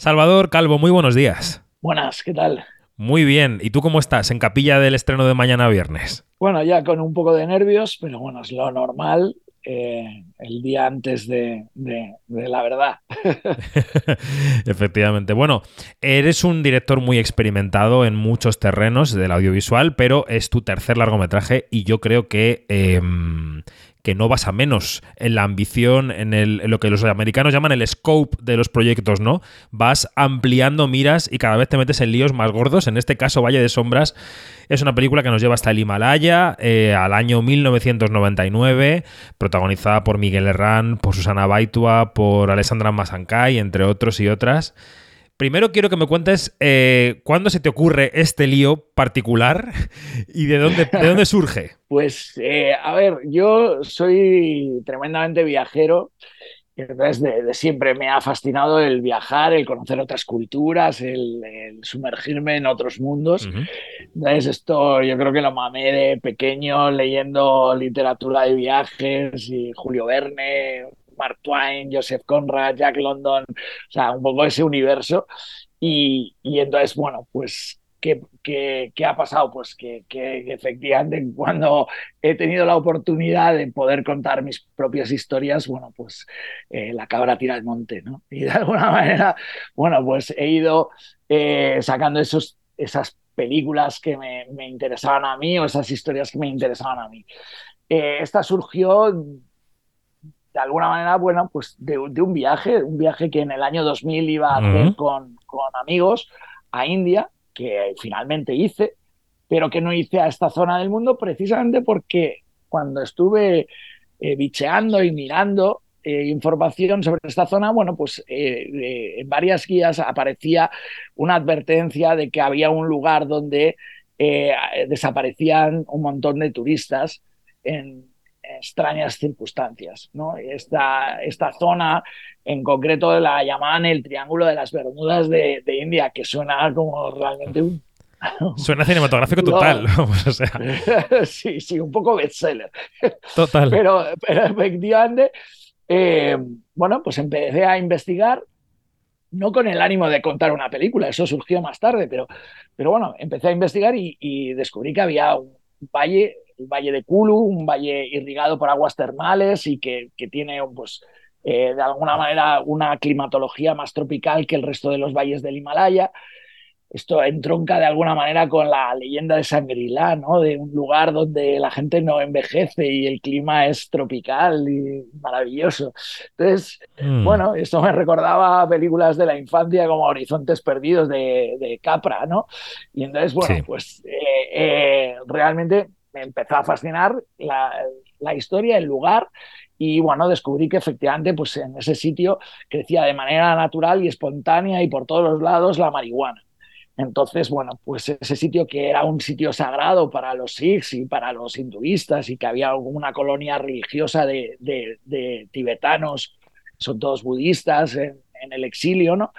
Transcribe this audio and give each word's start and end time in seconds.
Salvador 0.00 0.48
Calvo, 0.48 0.78
muy 0.78 0.90
buenos 0.90 1.14
días. 1.14 1.62
Buenas, 1.82 2.22
¿qué 2.22 2.32
tal? 2.32 2.64
Muy 2.96 3.26
bien. 3.26 3.58
¿Y 3.60 3.68
tú 3.68 3.82
cómo 3.82 3.98
estás 3.98 4.30
en 4.30 4.38
capilla 4.38 4.80
del 4.80 4.94
estreno 4.94 5.26
de 5.26 5.34
mañana 5.34 5.68
viernes? 5.68 6.26
Bueno, 6.38 6.62
ya 6.62 6.82
con 6.82 7.00
un 7.02 7.12
poco 7.12 7.34
de 7.34 7.46
nervios, 7.46 7.98
pero 8.00 8.18
bueno, 8.18 8.40
es 8.40 8.50
lo 8.50 8.70
normal. 8.70 9.36
Eh, 9.62 10.24
el 10.38 10.62
día 10.62 10.86
antes 10.86 11.28
de, 11.28 11.66
de, 11.74 12.16
la 12.28 12.62
verdad. 12.62 13.00
Efectivamente. 14.64 15.34
Bueno, 15.34 15.60
eres 16.00 16.44
un 16.44 16.62
director 16.62 17.02
muy 17.02 17.18
experimentado 17.18 18.06
en 18.06 18.14
muchos 18.14 18.58
terrenos 18.58 19.12
del 19.12 19.32
audiovisual, 19.32 19.96
pero 19.96 20.26
es 20.28 20.48
tu 20.48 20.62
tercer 20.62 20.96
largometraje 20.96 21.66
y 21.70 21.84
yo 21.84 22.00
creo 22.00 22.26
que 22.26 22.64
eh, 22.70 23.02
que 24.02 24.14
no 24.14 24.28
vas 24.28 24.46
a 24.46 24.52
menos 24.52 25.02
en 25.16 25.34
la 25.34 25.42
ambición, 25.42 26.10
en, 26.10 26.34
el, 26.34 26.58
lo 26.64 26.80
que 26.80 26.90
los 26.90 27.04
americanos 27.04 27.52
llaman 27.52 27.72
el 27.72 27.86
scope 27.86 28.36
de 28.42 28.56
los 28.56 28.68
proyectos, 28.68 29.20
¿no? 29.20 29.42
Vas 29.70 30.08
ampliando 30.16 30.88
miras 30.88 31.28
y 31.30 31.38
cada 31.38 31.56
vez 31.56 31.68
te 31.68 31.76
metes 31.76 32.00
en 32.00 32.12
líos 32.12 32.32
más 32.32 32.50
gordos. 32.50 32.86
En 32.86 32.96
este 32.96 33.16
caso, 33.16 33.42
Valle 33.42 33.60
de 33.60 33.68
Sombras 33.68 34.14
es 34.68 34.82
una 34.82 34.94
película 34.94 35.22
que 35.22 35.30
nos 35.30 35.42
lleva 35.42 35.54
hasta 35.54 35.70
el 35.70 35.78
Himalaya, 35.78 36.56
eh, 36.58 36.94
al 36.96 37.12
año 37.12 37.42
1999, 37.42 39.04
protagonizada 39.36 40.04
por 40.04 40.18
Miguel 40.18 40.46
Herrán, 40.46 40.96
por 40.96 41.14
Susana 41.14 41.46
Baitua, 41.46 42.14
por 42.14 42.50
Alessandra 42.50 42.92
Masancay, 42.92 43.58
entre 43.58 43.84
otros 43.84 44.20
y 44.20 44.28
otras. 44.28 44.74
Primero 45.40 45.72
quiero 45.72 45.88
que 45.88 45.96
me 45.96 46.06
cuentes 46.06 46.54
eh, 46.60 47.22
cuándo 47.24 47.48
se 47.48 47.60
te 47.60 47.70
ocurre 47.70 48.10
este 48.12 48.46
lío 48.46 48.84
particular 48.94 49.72
y 50.28 50.44
de 50.44 50.58
dónde, 50.58 50.84
de 50.84 51.08
dónde 51.08 51.24
surge. 51.24 51.70
Pues, 51.88 52.34
eh, 52.36 52.74
a 52.74 52.94
ver, 52.94 53.20
yo 53.24 53.82
soy 53.82 54.82
tremendamente 54.84 55.42
viajero. 55.42 56.12
Entonces, 56.76 57.22
de, 57.22 57.54
siempre 57.54 57.94
me 57.94 58.10
ha 58.10 58.20
fascinado 58.20 58.80
el 58.80 59.00
viajar, 59.00 59.54
el 59.54 59.64
conocer 59.64 59.98
otras 59.98 60.26
culturas, 60.26 61.00
el, 61.00 61.40
sumergirme 61.84 62.58
en 62.58 62.66
otros 62.66 63.00
mundos. 63.00 63.48
Entonces, 64.14 64.44
esto 64.46 65.02
yo 65.02 65.16
creo 65.16 65.32
que 65.32 65.40
lo 65.40 65.52
mamé 65.52 65.90
de 65.90 66.18
pequeño 66.18 66.90
leyendo 66.90 67.74
literatura 67.74 68.42
de 68.42 68.56
viajes 68.56 69.48
y 69.48 69.72
Julio 69.74 70.04
Verne, 70.04 70.84
Mark 71.20 71.38
Twain, 71.42 71.90
Joseph 71.92 72.22
Conrad, 72.24 72.76
Jack 72.76 72.96
London, 72.96 73.44
o 73.44 73.90
sea, 73.90 74.12
un 74.12 74.22
poco 74.22 74.44
ese 74.44 74.64
universo. 74.64 75.26
Y, 75.78 76.36
entonces, 76.42 76.94
bueno, 76.96 77.28
pues 77.32 77.76
¿Qué, 78.00 78.22
qué, 78.42 79.04
ha 79.04 79.14
pasado? 79.14 79.50
Pues 79.50 79.74
que, 79.74 80.06
que, 80.08 80.50
efectivamente 80.54 81.22
cuando 81.36 81.86
he 82.22 82.34
tenido 82.34 82.64
la 82.64 82.76
oportunidad 82.76 83.54
de 83.54 83.66
poder 83.70 84.04
contar 84.04 84.42
mis 84.42 84.66
propias 84.74 85.10
historias, 85.10 85.68
bueno, 85.68 85.92
pues 85.94 86.26
eh, 86.70 86.94
la 86.94 87.06
cabra 87.06 87.36
tira 87.36 87.54
al 87.56 87.62
monte, 87.62 88.00
¿no? 88.00 88.22
Y 88.30 88.44
de 88.44 88.52
alguna 88.52 88.90
manera, 88.90 89.36
bueno, 89.74 90.02
pues 90.02 90.32
he 90.34 90.48
ido 90.48 90.88
eh, 91.28 91.78
sacando 91.82 92.20
esos, 92.20 92.56
esas 92.78 93.18
películas 93.34 94.00
que 94.00 94.16
me, 94.16 94.46
me, 94.50 94.66
interesaban 94.66 95.26
a 95.26 95.36
mí 95.36 95.58
o 95.58 95.66
esas 95.66 95.90
historias 95.90 96.30
que 96.30 96.38
me 96.38 96.46
interesaban 96.48 97.00
a 97.00 97.08
mí. 97.10 97.26
Eh, 97.88 98.18
esta 98.20 98.42
surgió 98.42 99.12
de 100.52 100.60
alguna 100.60 100.88
manera, 100.88 101.16
bueno, 101.16 101.48
pues 101.52 101.76
de, 101.78 101.98
un 101.98 102.32
viaje, 102.32 102.82
un 102.82 102.98
viaje 102.98 103.30
que 103.30 103.40
en 103.40 103.52
el 103.52 103.62
año 103.62 103.84
2000 103.84 104.28
iba 104.28 104.54
a 104.54 104.58
hacer 104.58 104.96
con, 104.96 105.36
amigos 105.80 106.28
a 106.72 106.86
India, 106.86 107.30
que 107.54 107.94
finalmente 108.00 108.54
hice, 108.54 108.94
pero 109.48 109.70
que 109.70 109.80
no 109.80 109.92
hice 109.92 110.20
a 110.20 110.26
esta 110.26 110.50
zona 110.50 110.78
del 110.78 110.90
mundo 110.90 111.18
precisamente 111.18 111.82
porque 111.82 112.38
cuando 112.68 113.02
estuve 113.02 113.68
eh, 114.18 114.36
bicheando 114.36 115.02
y 115.02 115.12
mirando 115.12 115.82
eh, 116.02 116.24
información 116.26 117.02
sobre 117.02 117.20
esta 117.24 117.46
zona, 117.46 117.70
bueno, 117.70 117.96
pues 117.96 118.24
eh, 118.26 119.20
en 119.20 119.28
varias 119.28 119.66
guías 119.66 119.98
aparecía 120.00 120.70
una 121.14 121.36
advertencia 121.36 122.16
de 122.16 122.30
que 122.30 122.40
había 122.40 122.70
un 122.70 122.88
lugar 122.88 123.26
donde 123.26 123.76
desaparecían 124.86 125.84
un 125.88 126.02
montón 126.02 126.40
de 126.40 126.50
turistas 126.50 127.22
en, 127.64 128.09
extrañas 128.42 129.16
circunstancias. 129.16 130.10
¿no? 130.12 130.36
Esta, 130.36 131.22
esta 131.22 131.52
zona 131.52 132.02
en 132.44 132.62
concreto 132.62 133.18
la 133.20 133.44
llamaban 133.44 133.86
el 133.86 134.02
Triángulo 134.02 134.46
de 134.46 134.54
las 134.54 134.72
Bermudas 134.72 135.28
de, 135.28 135.62
India, 135.66 136.10
que 136.10 136.24
suena 136.24 136.72
como 136.74 137.10
realmente 137.10 137.62
un... 137.62 137.82
Suena 138.56 138.84
cinematográfico 138.84 139.42
total. 139.42 139.86
sí, 141.24 141.60
sí, 141.60 141.80
un 141.80 141.90
poco 141.90 142.16
bestseller. 142.16 142.70
Total. 143.34 143.70
Pero, 143.70 144.04
pero 144.20 144.44
efectivamente, 144.44 145.32
eh, 145.88 146.36
bueno, 146.74 147.02
pues 147.02 147.16
empecé 147.18 147.64
a 147.64 147.78
investigar 147.78 148.42
no 149.32 149.52
con 149.52 149.68
el 149.68 149.80
ánimo 149.80 150.08
de 150.08 150.20
contar 150.20 150.50
una 150.52 150.68
película, 150.68 151.08
eso 151.08 151.24
surgió 151.24 151.62
más 151.62 151.78
tarde, 151.78 152.08
pero, 152.08 152.26
pero 152.74 152.90
bueno, 152.90 153.14
empecé 153.16 153.48
a 153.48 153.52
investigar 153.52 153.94
y, 153.94 154.16
y 154.18 154.54
descubrí 154.54 154.92
que 154.92 155.00
había 155.00 155.36
un 155.36 155.56
valle 155.94 156.36
el 156.60 156.66
Valle 156.66 156.92
de 156.92 157.04
Kulu, 157.04 157.36
un 157.36 157.66
valle 157.66 158.06
irrigado 158.06 158.58
por 158.58 158.68
aguas 158.68 158.94
termales 158.94 159.66
y 159.66 159.78
que, 159.78 160.10
tiene 160.30 160.60
pues, 160.74 161.02
eh, 161.42 161.74
de 161.74 161.82
alguna 161.82 162.16
manera 162.16 162.60
una 162.60 162.96
climatología 162.98 163.74
más 163.74 163.92
tropical 163.92 164.46
que 164.46 164.56
el 164.56 164.62
resto 164.62 164.90
de 164.90 164.98
los 164.98 165.12
valles 165.12 165.42
del 165.42 165.56
Himalaya. 165.56 166.12
Esto 166.90 167.22
entronca 167.22 167.78
de 167.78 167.86
alguna 167.86 168.16
manera 168.16 168.48
con 168.48 168.68
la 168.68 168.92
leyenda 168.96 169.36
de 169.36 169.44
Shangri-La, 169.44 170.16
¿no? 170.16 170.40
de 170.40 170.56
un 170.56 170.72
lugar 170.72 171.12
donde 171.12 171.60
la 171.60 171.70
gente 171.70 172.02
no 172.02 172.20
envejece 172.20 172.84
y 172.84 173.06
el 173.06 173.20
clima 173.20 173.66
es 173.68 173.88
tropical 173.90 174.68
y 174.68 175.04
maravilloso. 175.20 175.94
Entonces, 176.36 176.80
mm. 177.00 177.24
bueno, 177.24 177.54
esto 177.54 177.80
me 177.80 177.92
recordaba 177.92 178.68
películas 178.68 179.16
de 179.16 179.26
la 179.26 179.38
infancia 179.38 179.86
como 179.86 180.02
Horizontes 180.02 180.62
Perdidos 180.62 181.08
de, 181.08 181.78
Capra, 181.80 182.26
¿no? 182.26 182.46
Y 182.92 183.04
entonces, 183.04 183.34
bueno, 183.34 183.64
pues 183.64 184.02
eh, 184.04 184.48
eh, 184.52 185.16
realmente 185.28 185.90
me 186.12 186.22
empezó 186.22 186.56
a 186.56 186.64
fascinar 186.64 187.22
la, 187.38 188.34
historia, 188.34 188.78
el 188.78 188.84
lugar, 188.84 189.28
y 189.78 190.00
bueno, 190.00 190.28
descubrí 190.28 190.68
que 190.68 190.76
efectivamente 190.76 191.34
pues 191.34 191.56
en 191.56 191.76
ese 191.78 191.94
sitio 191.94 192.38
crecía 192.68 193.04
de 193.04 193.14
manera 193.14 193.54
natural 193.56 194.04
y 194.04 194.08
espontánea 194.08 194.82
y 194.82 194.88
por 194.88 195.06
todos 195.06 195.24
los 195.24 195.42
lados 195.42 195.78
la 195.78 195.90
marihuana. 195.90 196.42
Entonces, 196.96 197.48
bueno, 197.48 197.80
pues 197.84 198.10
ese 198.10 198.36
sitio 198.36 198.66
que 198.66 198.90
era 198.90 199.04
un 199.04 199.20
sitio 199.20 199.54
sagrado 199.54 200.10
para 200.10 200.34
los 200.34 200.54
sikhs 200.54 200.92
y 200.92 201.06
para 201.06 201.32
los 201.32 201.56
hinduistas 201.56 202.28
y 202.28 202.36
que 202.36 202.46
había 202.46 202.74
una 202.74 203.12
colonia 203.14 203.56
religiosa 203.56 204.26
de, 204.26 204.98
tibetanos, 205.50 206.38
son 206.76 206.98
todos 206.98 207.22
budistas 207.22 207.96
en, 207.96 208.20
el 208.50 208.64
exilio, 208.64 209.16
¿no? 209.16 209.32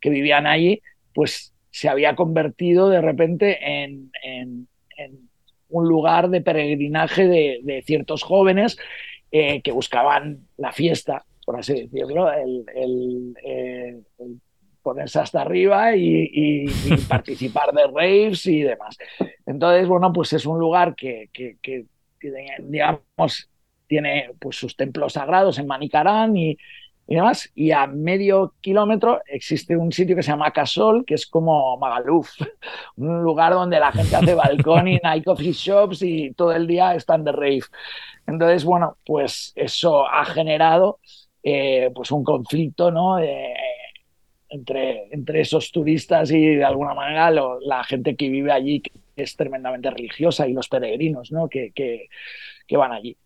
Que 0.00 0.10
vivían 0.10 0.46
allí, 0.46 0.82
pues 1.12 1.52
se 1.70 1.88
había 1.88 2.14
convertido 2.14 2.88
de 2.88 3.00
repente 3.00 3.58
en 3.60 4.10
un 5.70 5.88
lugar 5.88 6.28
de 6.28 6.40
peregrinaje 6.40 7.26
de, 7.26 7.82
ciertos 7.86 8.22
jóvenes 8.22 8.78
eh, 9.30 9.62
que 9.62 9.72
buscaban 9.72 10.46
la 10.56 10.72
fiesta, 10.72 11.24
por 11.44 11.58
así 11.58 11.88
decirlo, 11.88 12.30
el, 12.32 13.34
eh, 13.44 14.00
ponerse 14.82 15.20
hasta 15.20 15.42
arriba 15.42 15.94
y, 15.96 16.66
participar 17.08 17.72
de 17.72 17.86
raves 17.86 18.46
y 18.46 18.62
demás. 18.62 18.96
Entonces, 19.46 19.88
bueno, 19.88 20.12
pues 20.12 20.32
es 20.32 20.46
un 20.46 20.58
lugar 20.58 20.94
que, 20.94 21.28
digamos, 22.60 23.50
tiene 23.86 24.30
pues, 24.38 24.56
sus 24.56 24.76
templos 24.76 25.14
sagrados 25.14 25.58
en 25.58 25.66
Manicarán 25.66 26.36
y, 26.36 26.56
y 27.10 27.16
demás. 27.16 27.50
Y 27.56 27.72
a 27.72 27.88
medio 27.88 28.54
kilómetro 28.60 29.20
existe 29.26 29.76
un 29.76 29.90
sitio 29.90 30.14
que 30.14 30.22
se 30.22 30.30
llama 30.30 30.52
Casol, 30.52 31.04
que 31.04 31.14
es 31.14 31.26
como 31.26 31.76
Magaluf, 31.76 32.30
un 32.96 33.22
lugar 33.22 33.52
donde 33.52 33.80
la 33.80 33.90
gente 33.90 34.14
hace 34.14 34.34
balcón 34.34 34.86
y 34.86 35.00
hay 35.02 35.22
coffee 35.22 35.52
shops 35.52 36.02
y 36.02 36.32
todo 36.34 36.52
el 36.52 36.68
día 36.68 36.94
están 36.94 37.24
de 37.24 37.32
rave. 37.32 37.64
Entonces, 38.28 38.64
bueno, 38.64 38.96
pues 39.04 39.52
eso 39.56 40.08
ha 40.08 40.24
generado 40.24 41.00
eh, 41.42 41.90
pues 41.92 42.12
un 42.12 42.22
conflicto, 42.22 42.92
¿no? 42.92 43.18
entre, 44.50 45.12
entre 45.12 45.40
esos 45.40 45.72
turistas 45.72 46.30
y 46.30 46.54
de 46.56 46.64
alguna 46.64 46.94
manera 46.94 47.30
la 47.60 47.82
gente 47.82 48.14
que 48.14 48.28
vive 48.28 48.52
allí, 48.52 48.80
que 48.82 48.92
es 49.16 49.34
tremendamente 49.34 49.90
religiosa, 49.90 50.46
y 50.46 50.52
los 50.52 50.68
peregrinos, 50.68 51.32
¿no? 51.32 51.48
Que, 51.48 51.72
que, 51.72 52.08
van 52.76 52.92
allí. 52.92 53.16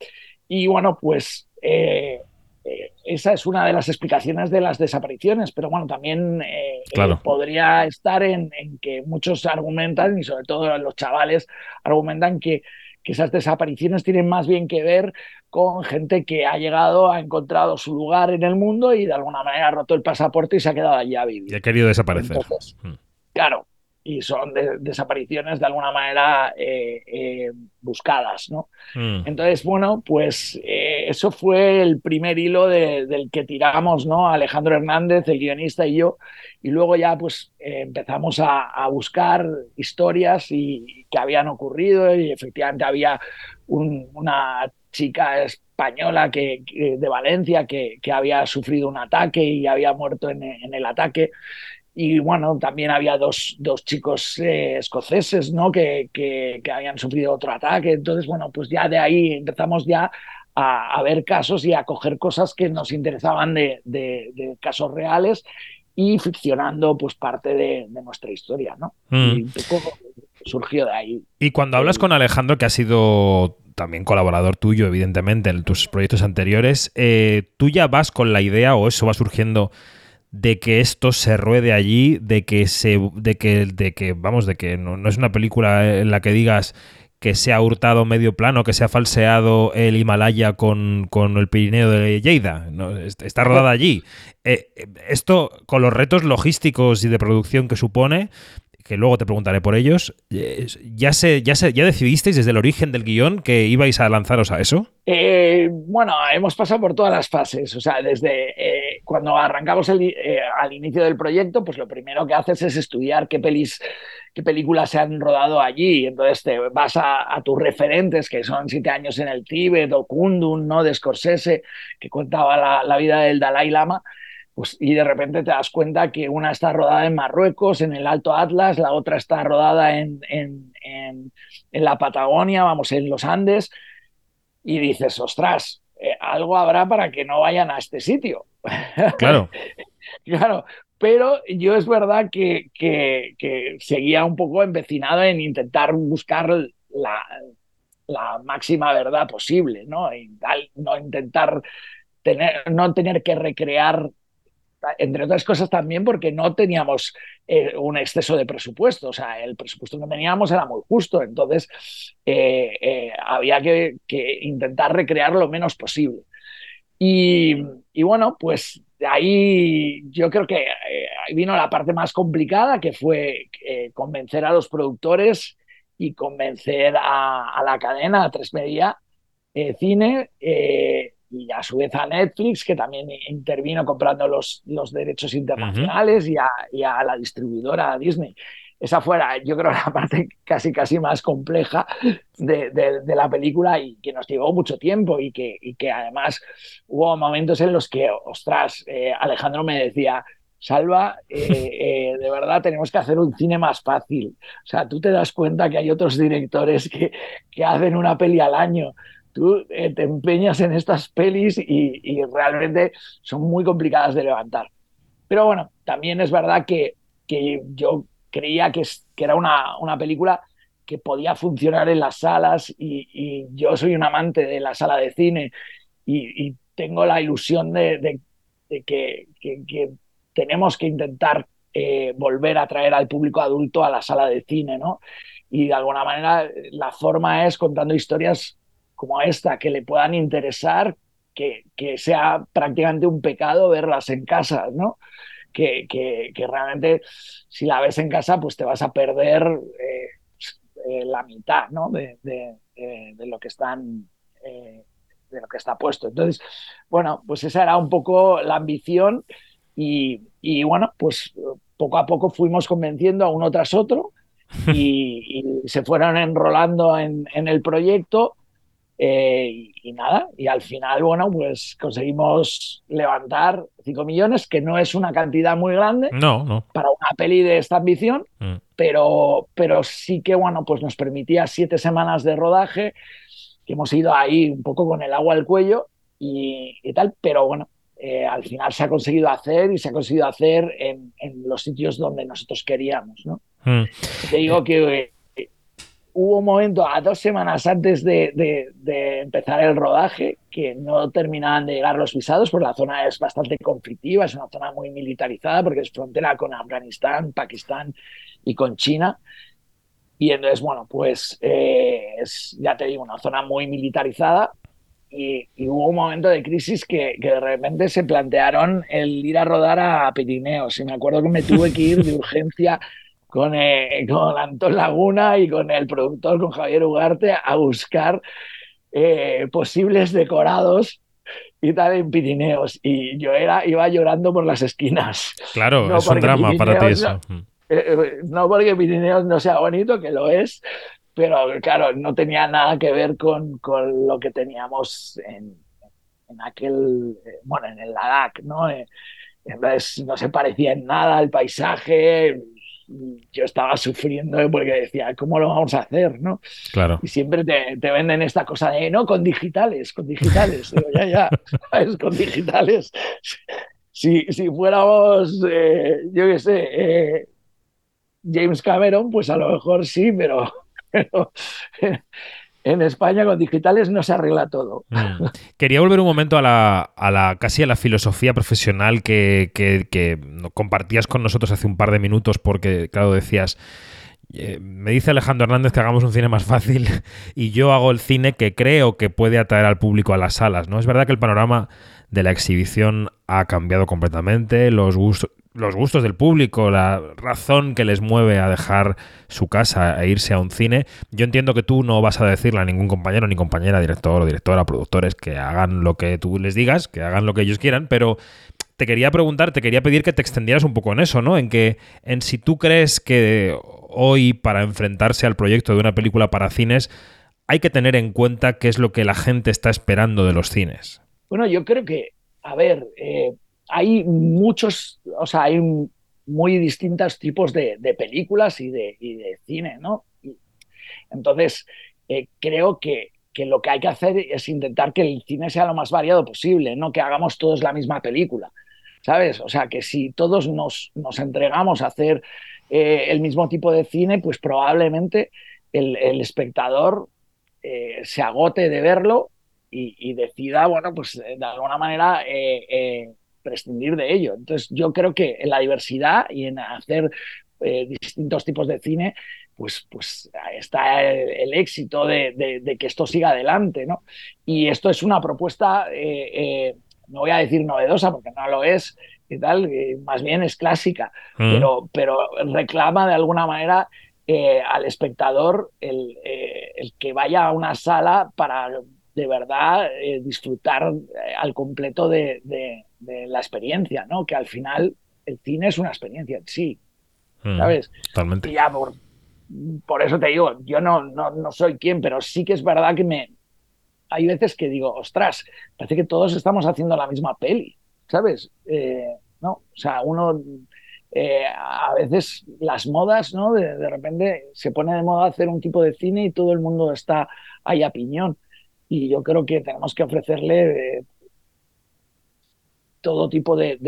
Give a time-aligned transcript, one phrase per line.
[0.48, 2.20] Y bueno, pues eh,
[2.64, 7.16] eh, esa es una de las explicaciones de las desapariciones, pero bueno, también eh, eh,
[7.22, 8.50] podría estar en,
[8.81, 11.46] que muchos argumentan, y sobre todo los chavales
[11.82, 12.62] argumentan que,
[13.06, 15.12] esas desapariciones tienen más bien que ver
[15.50, 19.43] con gente que ha llegado, ha encontrado su lugar en el mundo y de alguna
[19.43, 21.52] manera ha roto el pasaporte y se ha quedado allí a vivir.
[21.52, 22.38] Y ha querido desaparecer.
[22.82, 22.94] Mm.
[23.34, 23.66] Claro,
[24.06, 28.68] y son desapariciones de alguna manera eh, eh, buscadas, ¿no?
[28.94, 29.26] Mm.
[29.26, 34.28] Entonces, bueno, pues eh, eso fue el primer hilo del que tiramos, ¿no?
[34.28, 36.18] Alejandro Hernández, el guionista y yo,
[36.62, 43.18] y luego ya pues empezamos a, buscar historias y, que habían ocurrido y efectivamente había
[43.66, 46.62] una chica española que,
[46.98, 51.30] de Valencia que, había sufrido un ataque y había muerto en, en el ataque
[51.94, 55.70] y bueno, también había dos, dos chicos eh, escoceses, ¿no?
[55.70, 57.93] Que, que, habían sufrido otro ataque.
[57.93, 60.11] Entonces, bueno, pues ya de ahí empezamos ya
[60.56, 65.44] a, a ver casos y a coger cosas que nos interesaban de, de, casos reales
[65.94, 68.94] y ficcionando pues parte de, nuestra historia, ¿no?
[69.11, 69.37] Mm.
[69.37, 69.97] Y un poco
[70.44, 71.23] surgió de ahí.
[71.38, 76.23] Y cuando hablas con Alejandro, que ha sido también colaborador tuyo, evidentemente, en tus proyectos
[76.23, 79.70] anteriores, eh, ¿tú ya vas con la idea o eso va surgiendo
[80.34, 84.56] de que esto se ruede allí, de que se, de que, de que vamos, de
[84.56, 86.75] que no, es una película en la que digas
[87.25, 91.88] que se ha hurtado medio plano, que se ha falseado el Himalaya con, el Pirineo
[91.88, 92.69] de Lleida.
[93.25, 94.03] Está rodada allí.
[94.44, 94.67] Eh,
[95.09, 98.29] esto, con los retos logísticos y de producción que supone,
[98.85, 102.59] que luego te preguntaré por ellos, eh, ¿ya, se, ya, se, ya decidisteis desde el
[102.59, 104.88] origen del guion que ibais a lanzaros a eso?
[105.06, 107.75] Eh, bueno, hemos pasado por todas las fases.
[107.75, 112.61] O sea, desde eh, cuando arrancamos al inicio del proyecto, pues lo primero que haces
[112.61, 113.81] es estudiar qué pelis
[114.34, 116.06] qué películas se han rodado allí.
[116.06, 120.66] Entonces te vas a, tus referentes, que son Siete años en el Tíbet o Kundun,
[120.66, 120.82] ¿no?
[120.82, 121.62] de Scorsese,
[122.00, 124.02] que contaba la, la vida del Dalai Lama.
[124.54, 128.06] Pues, y de repente te das cuenta que una está rodada en Marruecos, en el
[128.06, 131.32] Alto Atlas, la otra está rodada en, en, en,
[131.72, 133.70] la Patagonia, vamos, en los Andes,
[134.62, 138.46] y dices, ostras, eh, algo habrá para que no vayan a este sitio.
[139.19, 139.50] Claro.
[140.25, 140.64] claro,
[141.04, 147.26] pero yo es verdad que, que, seguía un poco empecinado en intentar buscar la,
[148.06, 150.14] la máxima verdad posible, ¿no?
[150.14, 150.30] Y
[150.76, 151.60] no intentar
[152.22, 154.08] tener, no tener que recrear
[154.96, 157.12] entre otras cosas también porque no teníamos
[157.46, 161.68] eh, un exceso de presupuesto, o sea, el presupuesto que teníamos era muy justo, entonces
[162.24, 163.98] eh, eh, había que,
[164.40, 166.22] intentar recrear lo menos posible.
[166.98, 167.56] Y,
[168.02, 170.64] bueno, pues de ahí yo creo que
[171.34, 173.50] vino la parte más complicada, que fue
[173.92, 175.58] convencer a los productores
[175.98, 178.96] y convencer a, la cadena, a Tres Media
[179.78, 186.26] Cine, y a su vez a Netflix, que también intervino comprando los, los derechos internacionales
[186.26, 188.34] y, a, la distribuidora Disney.
[188.84, 191.86] Esa fuera, yo creo, la parte casi, casi más compleja
[192.36, 196.38] de, de, la película y que nos llevó mucho tiempo y que, y que además
[196.86, 200.22] hubo momentos en los que, ostras, eh, Alejandro me decía,
[200.58, 201.48] Salva, eh,
[201.81, 204.36] eh, de verdad tenemos que hacer un cine más fácil.
[204.38, 207.10] O sea, tú te das cuenta que hay otros directores que,
[207.50, 208.92] que hacen una peli al año
[209.32, 212.92] tú eh, te empeñas en estas pelis y, realmente
[213.22, 214.69] son muy complicadas de levantar.
[215.26, 216.94] Pero bueno, también es verdad que,
[217.26, 218.04] que yo
[218.34, 218.82] creía que,
[219.14, 220.40] que era una, una, película
[220.84, 225.12] que podía funcionar en las salas y, yo soy un amante de la sala de
[225.12, 225.52] cine
[226.04, 228.19] y, tengo la ilusión de,
[228.69, 229.90] que, que,
[230.32, 234.76] tenemos que intentar eh, volver a traer al público adulto a la sala de cine,
[234.76, 234.98] ¿no?
[235.48, 238.58] Y de alguna manera la forma es contando historias
[238.96, 240.96] como esta que le puedan interesar,
[241.32, 244.98] que, que sea prácticamente un pecado verlas en casa, ¿no?
[245.54, 247.00] Que, que, realmente
[247.48, 249.42] si la ves en casa, pues te vas a perder
[249.78, 250.08] eh,
[250.88, 251.90] eh, la mitad, ¿no?
[251.90, 254.08] De, de, lo que están
[254.44, 254.84] eh,
[255.30, 256.08] de lo que está puesto.
[256.08, 256.42] Entonces,
[256.88, 259.25] bueno, pues esa era un poco la ambición
[259.76, 261.32] y, y bueno, pues
[261.76, 264.12] poco a poco fuimos convenciendo a uno tras otro
[264.66, 268.37] y, y se fueron enrolando en, en el proyecto
[268.96, 274.94] eh, y, nada, y al final, bueno, pues conseguimos levantar 5 millones, que no es
[274.94, 278.54] una cantidad muy grande no, para una peli de esta ambición, mm.
[278.76, 282.94] pero, pero sí que, bueno, pues nos permitía siete semanas de rodaje,
[283.66, 285.88] que hemos ido ahí un poco con el agua al cuello
[286.20, 290.26] y, tal, pero bueno, eh, al final se ha conseguido hacer y se ha conseguido
[290.26, 291.12] hacer en,
[291.44, 293.40] los sitios donde nosotros queríamos, ¿no?
[293.64, 293.84] Mm.
[294.30, 295.13] Te digo que
[296.14, 298.73] hubo un momento a dos semanas antes de,
[299.21, 303.59] empezar el rodaje que no terminaban de llegar los visados, porque la zona es bastante
[303.59, 307.94] conflictiva, es una zona muy militarizada porque es frontera con Afganistán, Pakistán
[308.44, 309.18] y con China.
[310.16, 314.52] Y entonces, bueno, pues eh, es, ya te digo, una zona muy militarizada
[315.11, 319.44] y, hubo un momento de crisis que, que, de repente se plantearon el ir a
[319.44, 320.78] rodar a Pirineos.
[320.78, 322.78] Y me acuerdo que me tuve que ir de urgencia
[323.35, 328.23] con, eh, con Antón Laguna y con el productor, con Javier Ugarte, a buscar
[328.93, 331.03] eh, posibles decorados
[331.61, 332.79] y tal en Pirineos.
[332.81, 335.35] Y yo era, iba llorando por las esquinas.
[335.53, 337.19] Claro, es un drama para ti eso.
[337.29, 340.62] No, eh, no porque Pirineos no sea bonito, que lo es,
[341.12, 345.57] pero claro, no tenía nada que ver con, con lo que teníamos en,
[346.29, 348.69] en aquel, bueno, en el Ladakh, ¿no?
[349.45, 352.41] Entonces no se parecía en nada al paisaje,
[352.87, 356.21] yo estaba sufriendo porque decía, ¿cómo lo vamos a hacer?
[356.21, 356.41] ¿no?
[356.73, 357.00] Claro.
[357.03, 360.73] Y siempre te, te venden esta cosa de, no, con digitales, con digitales.
[360.73, 361.31] Digo, ya, ya,
[361.81, 362.93] es con digitales.
[363.91, 367.29] Si, si fuéramos, eh, yo qué sé, eh,
[368.25, 370.53] James Cameron, pues a lo mejor sí, pero,
[370.91, 371.33] pero
[372.64, 374.85] en España con digitales no se arregla todo.
[374.88, 375.26] Mm.
[375.59, 380.18] Quería volver un momento a la, a la casi a la filosofía profesional que, que,
[380.54, 383.59] compartías con nosotros hace un par de minutos, porque, claro, decías.
[384.33, 386.88] Eh, me dice Alejandro Hernández que hagamos un cine más fácil
[387.37, 390.66] y yo hago el cine que creo que puede atraer al público a las salas.
[390.66, 390.80] ¿no?
[390.80, 391.68] Es verdad que el panorama
[392.11, 397.84] de la exhibición ha cambiado completamente, los gustos, los gustos del público, la razón que
[397.84, 398.96] les mueve a dejar
[399.28, 400.84] su casa e irse a un cine.
[401.12, 404.26] Yo entiendo que tú no vas a decirle a ningún compañero ni compañera, director o
[404.26, 407.87] directora, productores, que hagan lo que tú les digas, que hagan lo que ellos quieran,
[407.87, 408.18] pero
[408.76, 411.38] te quería preguntar, te quería pedir que te extendieras un poco en eso, ¿no?
[411.38, 416.30] En que, en si tú crees que hoy, para enfrentarse al proyecto de una película
[416.30, 416.90] para cines,
[417.46, 420.50] hay que tener en cuenta qué es lo que la gente está esperando de los
[420.50, 421.00] cines.
[421.28, 422.08] Bueno, yo creo que,
[422.42, 423.34] a ver, eh,
[423.68, 425.61] hay muchos, o sea, hay
[426.26, 430.04] muy distintos tipos de, películas y de, cine, ¿no?
[431.11, 431.66] entonces,
[432.09, 435.66] eh, creo que, que, lo que hay que hacer es intentar que el cine sea
[435.66, 438.52] lo más variado posible, no que hagamos todos la misma película,
[439.02, 439.40] ¿sabes?
[439.40, 442.23] O sea, que si todos nos, nos entregamos a hacer
[442.71, 445.30] eh, el mismo tipo de cine, pues probablemente
[445.73, 447.09] el, espectador
[447.62, 449.30] eh, se agote de verlo
[449.76, 452.23] y, decida, bueno, pues de alguna manera
[453.44, 454.34] prescindir de ello.
[454.34, 457.10] Entonces, yo creo que en la diversidad y en hacer
[457.60, 459.14] eh, distintos tipos de cine,
[459.56, 464.02] pues, pues está el, éxito de, que esto siga adelante, ¿no?
[464.44, 466.76] Y esto es una propuesta, eh, eh,
[467.08, 468.98] no voy a decir novedosa porque no lo es,
[469.28, 469.70] y tal,
[470.02, 471.52] más bien es clásica, mm.
[471.52, 472.18] pero, pero
[472.52, 473.88] reclama de alguna manera
[474.68, 478.68] al espectador el, el, que vaya a una sala para
[479.14, 479.88] de verdad
[480.22, 480.92] disfrutar
[481.38, 484.26] al completo de, de la experiencia, ¿no?
[484.26, 484.94] Que al final
[485.26, 486.78] el cine es una experiencia en sí,
[487.42, 487.90] mm, ¿sabes?
[488.12, 488.50] totalmente.
[488.50, 488.94] Y ya por,
[489.87, 492.94] por, eso te digo, yo no, no, no soy quien, pero sí que es verdad
[492.94, 493.30] que me...
[494.11, 495.44] Hay veces que digo, ostras,
[495.76, 498.50] parece que todos estamos haciendo la misma peli, ¿sabes?
[498.66, 500.40] Eh, no, o sea, uno...
[501.16, 503.52] Eh, a veces las modas, ¿no?
[503.52, 506.58] De, de, repente se pone de moda hacer un tipo de cine y todo el
[506.58, 507.28] mundo está
[507.62, 508.37] ahí a piñón.
[508.88, 511.04] Y yo creo que tenemos que ofrecerle eh,
[513.04, 513.78] todo tipo de,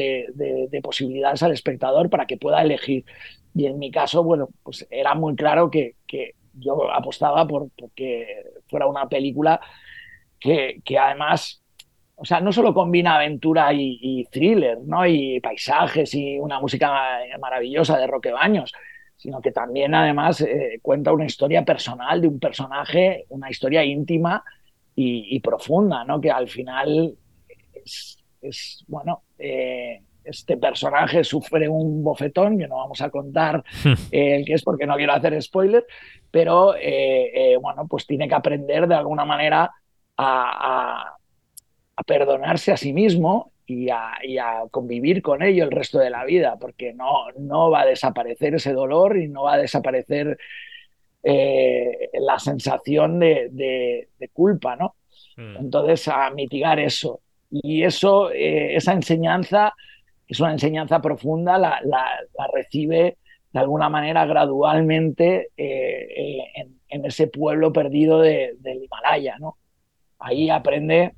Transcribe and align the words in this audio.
posibilidades 0.82 1.42
al 1.42 1.52
espectador 1.52 2.10
para 2.10 2.26
que 2.26 2.36
pueda 2.36 2.62
elegir. 2.62 3.04
Y 3.54 3.64
en 3.66 3.78
mi 3.78 3.90
caso, 3.90 4.22
bueno, 4.22 4.50
pues 4.62 4.86
era 4.90 5.14
muy 5.14 5.34
claro 5.34 5.70
que, 5.70 5.96
yo 6.58 6.90
apostaba 6.90 7.46
por 7.46 7.70
que 7.94 8.44
fuera 8.66 8.86
una 8.86 9.08
película 9.08 9.60
que, 10.38 10.82
además, 10.98 11.62
o 12.14 12.24
sea, 12.24 12.40
no 12.40 12.52
solo 12.52 12.74
combina 12.74 13.16
aventura 13.16 13.72
y, 13.72 14.26
thriller, 14.30 14.78
¿no? 14.84 15.06
Y 15.06 15.40
paisajes 15.40 16.14
y 16.14 16.38
una 16.38 16.60
música 16.60 17.20
maravillosa 17.40 17.98
de 17.98 18.06
Roque 18.06 18.32
Baños, 18.32 18.72
sino 19.16 19.40
que 19.40 19.50
también 19.50 19.94
además 19.94 20.42
eh, 20.42 20.78
cuenta 20.82 21.12
una 21.12 21.24
historia 21.24 21.64
personal 21.64 22.20
de 22.20 22.28
un 22.28 22.38
personaje, 22.38 23.24
una 23.30 23.50
historia 23.50 23.82
íntima 23.82 24.44
y, 24.94 25.34
y 25.34 25.40
profunda, 25.40 26.04
¿no? 26.04 26.20
Que 26.20 26.30
al 26.30 26.48
final 26.48 27.16
es, 27.72 28.15
es, 28.48 28.84
bueno, 28.86 29.22
eh, 29.38 30.02
este 30.24 30.56
personaje 30.56 31.22
sufre 31.22 31.68
un 31.68 32.02
bofetón, 32.02 32.58
que 32.58 32.66
no 32.66 32.76
vamos 32.76 33.00
a 33.00 33.10
contar 33.10 33.62
el 34.10 34.44
que 34.44 34.54
es 34.54 34.62
porque 34.62 34.86
no 34.86 34.96
quiero 34.96 35.12
hacer 35.12 35.40
spoiler, 35.40 35.86
pero 36.30 36.74
eh, 36.74 37.52
eh, 37.52 37.56
bueno, 37.56 37.86
pues 37.88 38.06
tiene 38.06 38.28
que 38.28 38.34
aprender 38.34 38.88
de 38.88 38.94
alguna 38.94 39.24
manera 39.24 39.70
a, 40.16 41.12
perdonarse 42.06 42.72
a 42.72 42.76
sí 42.76 42.92
mismo 42.92 43.52
y 43.66 43.88
a, 43.88 44.12
convivir 44.70 45.22
con 45.22 45.42
ello 45.42 45.64
el 45.64 45.70
resto 45.70 45.98
de 45.98 46.10
la 46.10 46.24
vida, 46.24 46.56
porque 46.60 46.92
no, 46.92 47.30
no 47.38 47.70
va 47.70 47.82
a 47.82 47.86
desaparecer 47.86 48.54
ese 48.54 48.72
dolor 48.72 49.16
y 49.16 49.28
no 49.28 49.44
va 49.44 49.54
a 49.54 49.58
desaparecer 49.58 50.38
la 51.22 52.38
sensación 52.38 53.18
de, 53.18 54.08
culpa, 54.32 54.76
¿no? 54.76 54.96
Hmm. 55.36 55.56
Entonces, 55.56 56.06
a 56.08 56.30
mitigar 56.30 56.78
eso. 56.78 57.20
Y 57.62 57.82
eso, 57.84 58.30
eh, 58.30 58.76
esa 58.76 58.92
enseñanza, 58.92 59.74
es 60.28 60.40
una 60.40 60.52
enseñanza 60.52 61.00
profunda, 61.00 61.58
la, 61.58 61.80
recibe 62.52 63.18
de 63.52 63.60
alguna 63.60 63.88
manera 63.88 64.26
gradualmente 64.26 65.48
eh, 65.56 66.08
eh, 66.16 66.68
en, 66.88 67.04
ese 67.04 67.28
pueblo 67.28 67.72
perdido 67.72 68.20
del 68.20 68.82
Himalaya. 68.82 69.38
¿no? 69.38 69.56
Ahí 70.18 70.50
aprende 70.50 71.14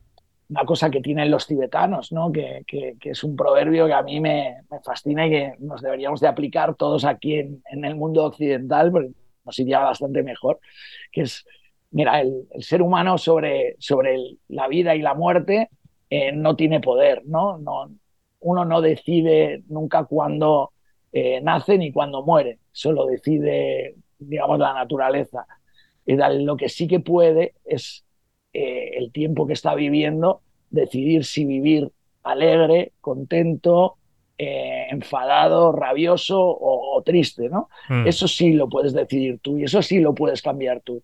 una 0.48 0.64
cosa 0.64 0.90
que 0.90 1.00
tienen 1.00 1.30
los 1.30 1.46
tibetanos, 1.46 2.12
¿no? 2.12 2.32
que, 2.32 2.64
es 3.00 3.24
un 3.24 3.36
proverbio 3.36 3.86
que 3.86 3.92
a 3.92 4.02
mí 4.02 4.20
me, 4.20 4.62
fascina 4.84 5.26
y 5.26 5.30
que 5.30 5.54
nos 5.58 5.82
deberíamos 5.82 6.20
de 6.20 6.28
aplicar 6.28 6.74
todos 6.74 7.04
aquí 7.04 7.34
en, 7.34 7.84
el 7.84 7.96
mundo 7.96 8.24
occidental, 8.24 8.90
porque 8.90 9.10
nos 9.44 9.58
iría 9.58 9.80
bastante 9.80 10.22
mejor, 10.22 10.58
que 11.12 11.22
es, 11.22 11.44
mira, 11.90 12.20
el, 12.20 12.46
ser 12.60 12.82
humano 12.82 13.18
sobre, 13.18 13.76
sobre 13.78 14.18
la 14.48 14.68
vida 14.68 14.94
y 14.94 15.02
la 15.02 15.14
muerte 15.14 15.68
eh, 16.10 16.32
no 16.32 16.56
tiene 16.56 16.80
poder, 16.80 17.22
¿no? 17.26 17.58
¿no? 17.58 17.90
Uno 18.40 18.64
no 18.64 18.80
decide 18.80 19.62
nunca 19.68 20.04
cuándo 20.04 20.72
eh, 21.12 21.40
nace 21.42 21.76
ni 21.76 21.92
cuándo 21.92 22.24
muere, 22.24 22.60
solo 22.72 23.06
decide, 23.06 23.96
digamos, 24.18 24.58
la 24.58 24.72
naturaleza. 24.72 25.46
Y 26.06 26.16
lo 26.16 26.56
que 26.56 26.68
sí 26.68 26.86
que 26.86 27.00
puede 27.00 27.54
es 27.64 28.04
eh, 28.52 28.92
el 28.96 29.12
tiempo 29.12 29.46
que 29.46 29.52
está 29.52 29.74
viviendo, 29.74 30.40
decidir 30.70 31.24
si 31.24 31.44
vivir 31.44 31.90
alegre, 32.22 32.92
contento, 33.00 33.96
enfadado, 34.40 35.72
rabioso 35.72 36.38
o, 36.40 37.02
triste, 37.04 37.48
¿no? 37.48 37.68
Mm. 37.88 38.06
Eso 38.06 38.28
sí 38.28 38.52
lo 38.52 38.68
puedes 38.68 38.92
decidir 38.92 39.40
tú 39.40 39.58
y 39.58 39.64
eso 39.64 39.82
sí 39.82 39.98
lo 39.98 40.14
puedes 40.14 40.42
cambiar 40.42 40.80
tú. 40.80 41.02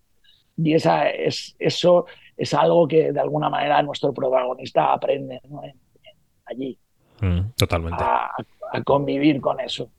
Y 0.57 0.73
esa 0.73 1.09
es, 1.09 1.53
eso 1.59 2.05
es 2.37 2.53
algo 2.53 2.87
que 2.87 3.11
de 3.11 3.19
alguna 3.19 3.49
manera 3.49 3.81
nuestro 3.81 4.13
protagonista 4.13 4.93
aprende 4.93 5.41
allí. 6.45 6.77
Mm, 7.21 7.51
totalmente. 7.57 8.03
A, 8.03 8.31
convivir 8.83 9.39
con 9.39 9.59
eso. 9.59 9.89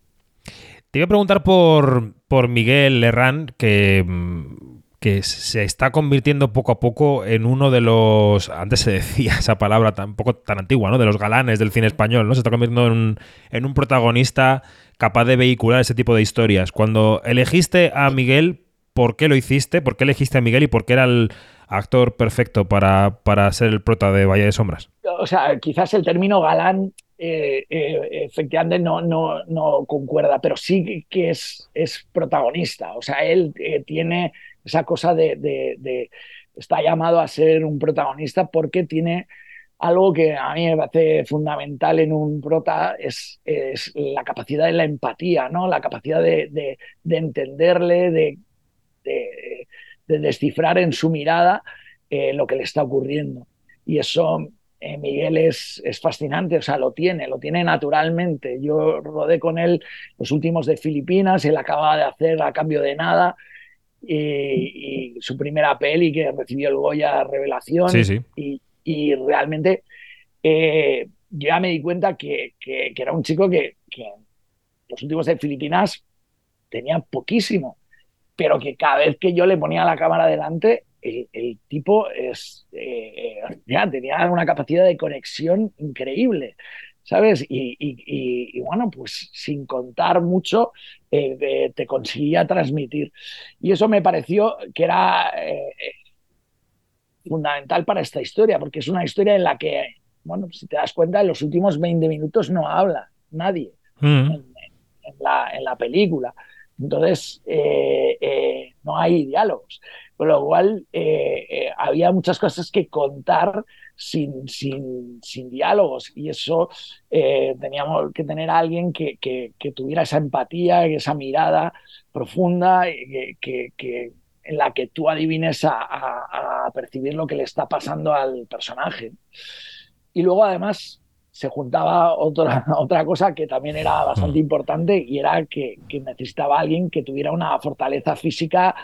Te 0.91 0.99
iba 0.99 1.05
a 1.05 1.09
preguntar 1.09 1.43
por, 1.43 2.13
por 2.29 2.49
Miguel 2.49 3.03
Herrán, 3.03 3.55
que 3.57 4.05
mm, 4.07 4.77
que 5.01 5.23
se 5.23 5.63
está 5.63 5.93
convirtiendo 5.93 6.53
poco 6.53 6.73
a 6.73 6.81
poco 6.81 7.25
en 7.25 7.45
uno 7.45 7.71
de 7.71 7.81
los, 7.81 8.49
antes 8.49 8.81
se 8.81 8.93
decía 8.93 9.35
esa 9.39 9.59
palabra 9.59 9.93
tan 9.93 10.17
poco 10.17 10.35
tan 10.35 10.59
antigua, 10.59 10.91
¿no? 10.91 10.99
De 10.99 11.05
los 11.05 11.19
galanes 11.19 11.59
del 11.59 11.71
cine 11.71 11.87
español, 11.87 12.27
¿no? 12.27 12.35
Se 12.35 12.41
está 12.41 12.51
convirtiendo 12.51 12.87
en 12.87 12.93
un, 12.93 13.19
en 13.51 13.65
un 13.67 13.75
protagonista 13.75 14.63
capaz 14.99 15.25
de 15.25 15.37
vehicular 15.37 15.81
ese 15.81 15.95
tipo 15.95 16.15
de 16.15 16.23
historias. 16.23 16.73
Cuando 16.73 17.21
elegiste 17.25 17.93
a 17.95 18.11
Miguel, 18.11 18.65
¿por 18.95 19.17
qué 19.17 19.29
lo 19.29 19.37
hiciste? 19.37 19.83
¿Por 19.83 19.97
qué 19.97 20.05
elegiste 20.05 20.39
a 20.39 20.41
Miguel 20.41 20.65
y 20.65 20.69
por 20.69 20.85
qué 20.87 20.95
era 20.95 21.05
el 21.05 21.31
actor 21.67 22.17
perfecto 22.17 22.67
para, 22.67 23.19
para 23.23 23.51
ser 23.53 23.69
el 23.69 23.83
prota 23.83 24.13
de 24.13 24.27
Valle 24.27 24.45
de 24.45 24.53
Sombras? 24.53 24.91
O 25.19 25.27
sea, 25.27 25.59
quizás 25.59 25.95
el 25.95 26.05
término 26.05 26.41
galán 26.41 26.93
eh, 27.19 27.65
eh, 27.71 28.25
efectivamente 28.27 28.79
no, 28.79 29.01
no, 29.01 29.43
no, 29.45 29.87
concuerda, 29.87 30.39
pero 30.41 30.57
sí 30.57 31.07
que 31.09 31.31
es, 31.31 31.71
es 31.73 32.07
protagonista. 32.13 32.95
O 32.95 33.03
sea, 33.03 33.25
él 33.25 33.55
eh, 33.59 33.83
tiene 33.87 34.33
esa 34.65 34.85
cosa 34.85 35.15
de, 35.15 36.11
está 36.55 36.83
llamado 36.83 37.21
a 37.21 37.29
ser 37.29 37.65
un 37.65 37.79
protagonista 37.79 38.47
porque 38.49 38.85
tiene 38.85 39.29
algo 39.79 40.13
que 40.13 40.35
a 40.37 40.55
mí 40.55 40.67
me 40.67 40.77
parece 40.77 41.25
fundamental 41.27 42.01
en 42.01 42.13
un 42.13 42.41
prota 42.41 42.97
es, 42.99 43.41
es 43.45 43.93
la 43.95 44.25
capacidad 44.25 44.67
de 44.67 44.73
la 44.73 44.85
empatía, 44.85 45.49
¿no? 45.49 45.69
La 45.69 45.81
capacidad 45.81 46.23
de, 46.23 46.79
entenderle, 47.09 48.11
de, 48.11 48.39
descifrar 50.07 50.79
en 50.79 50.93
su 50.93 51.11
mirada 51.11 51.63
eh, 52.11 52.33
lo 52.33 52.47
que 52.47 52.57
le 52.57 52.63
está 52.63 52.83
ocurriendo. 52.83 53.47
Y 53.85 53.99
eso 53.99 54.49
eh, 54.81 54.99
Miguel 54.99 55.37
es, 55.37 55.81
es, 55.85 56.01
fascinante, 56.01 56.59
o 56.59 56.63
sea, 56.63 56.79
lo 56.79 56.93
tiene, 56.93 57.29
lo 57.29 57.39
tiene 57.39 57.65
naturalmente. 57.65 58.59
Yo 58.61 59.01
rodé 59.01 59.39
con 59.39 59.59
él 59.59 59.83
los 60.19 60.31
últimos 60.31 60.67
de 60.67 60.77
Filipinas, 60.77 61.45
él 61.45 61.57
acaba 61.57 61.97
de 61.97 62.05
hacer 62.05 62.43
a 62.43 62.53
cambio 62.53 62.83
de 62.83 62.95
nada 62.95 63.37
y, 64.03 65.17
su 65.21 65.37
primera 65.37 65.79
peli 65.79 66.13
que 66.13 66.31
recibió 66.33 66.69
el 66.69 66.77
Goya 66.77 67.25
Revelación. 67.25 67.91
Y, 68.85 69.15
realmente 69.17 69.83
eh, 70.43 71.09
yo 71.31 71.49
ya 71.49 71.59
me 71.59 71.71
di 71.71 71.81
cuenta 71.81 72.17
que, 72.17 72.55
era 72.95 73.13
un 73.13 73.23
chico 73.23 73.51
que, 73.51 73.77
los 74.89 75.03
últimos 75.03 75.27
de 75.27 75.37
Filipinas 75.37 76.05
tenía 76.69 77.01
poquísimo, 77.01 77.77
pero 78.37 78.59
que 78.59 78.77
cada 78.77 78.99
vez 78.99 79.17
que 79.19 79.33
yo 79.33 79.47
le 79.47 79.57
ponía 79.57 79.85
la 79.85 79.97
cámara 79.97 80.27
delante, 80.27 80.85
el, 81.01 81.59
tipo 81.69 82.11
es, 82.11 82.67
eh, 82.73 83.41
ya, 83.67 83.89
tenía 83.89 84.31
una 84.31 84.45
capacidad 84.45 84.85
de 84.85 84.97
conexión 84.97 85.73
increíble. 85.79 86.57
¿sabes? 87.07 87.47
Y, 87.49 88.61
bueno, 88.63 88.91
pues 88.91 89.31
sin 89.33 89.65
contar 89.65 90.21
mucho, 90.21 90.73
eh, 91.11 91.73
te 91.75 91.87
conseguía 91.87 92.47
transmitir. 92.47 93.13
Y 93.61 93.71
eso 93.71 93.87
me 93.89 94.03
pareció 94.03 94.57
que 94.75 94.85
era 94.85 95.31
eh, 95.37 95.73
fundamental 97.25 97.85
para 97.85 98.01
esta 98.01 98.21
historia, 98.21 98.59
porque 98.59 98.81
es 98.81 98.89
una 98.89 99.05
historia 99.05 99.37
en 99.37 99.45
la 99.45 99.57
que, 99.57 99.97
bueno, 100.25 100.49
si 100.51 100.67
te 100.67 100.77
das 100.77 100.93
cuenta, 100.93 101.21
en 101.21 101.29
los 101.29 101.43
últimos 101.43 101.79
20 101.79 102.09
minutos 102.09 102.51
no 102.51 102.69
habla 102.69 103.09
nadie 103.31 103.73
mm. 104.01 104.07
en, 104.33 104.45
la, 105.21 105.51
en, 105.53 105.65
la, 105.65 105.77
película. 105.77 106.35
Entonces, 106.81 107.43
eh, 107.47 108.75
no 108.83 108.99
hay 108.99 109.27
diálogos. 109.27 109.81
Con 110.17 110.29
lo 110.29 110.45
cual, 110.45 110.87
había 111.77 112.11
muchas 112.11 112.39
cosas 112.39 112.71
que 112.71 112.89
contar 112.89 113.65
sin, 113.97 114.47
sin, 114.47 115.21
sin 115.23 115.51
diálogos 115.51 116.13
y 116.15 116.29
eso 116.29 116.69
eh, 117.11 117.57
teníamos 117.59 118.13
que 118.13 118.25
tener 118.25 118.51
a 118.51 118.59
alguien 118.59 118.93
que, 118.93 119.17
que, 119.19 119.73
tuviera 119.73 120.03
esa 120.03 120.19
empatía, 120.19 120.87
esa 120.87 121.15
mirada 121.15 121.73
profunda, 122.13 122.85
que, 123.41 123.73
que 123.77 124.13
en 124.45 124.57
la 124.59 124.73
que 124.73 124.87
tú 124.87 125.09
adivines 125.09 125.65
a, 125.65 125.81
a, 125.81 126.71
percibir 126.73 127.15
lo 127.15 127.27
que 127.27 127.35
le 127.35 127.43
está 127.43 127.67
pasando 127.67 128.13
al 128.13 128.47
personaje. 128.47 129.13
Y 130.13 130.23
luego 130.23 130.45
además 130.45 131.01
se 131.37 131.51
juntaba 131.51 132.15
otra, 132.17 132.65
otra 132.79 133.05
cosa 133.05 133.35
que 133.35 133.47
también 133.47 133.77
era 133.77 134.05
bastante 134.05 134.39
importante 134.39 135.05
y 135.07 135.19
era 135.19 135.45
que, 135.45 135.79
que 135.87 136.01
necesitaba 136.01 136.59
alguien 136.59 136.89
que 136.89 137.03
tuviera 137.03 137.31
una 137.31 137.59
fortaleza 137.59 138.17
física 138.17 138.75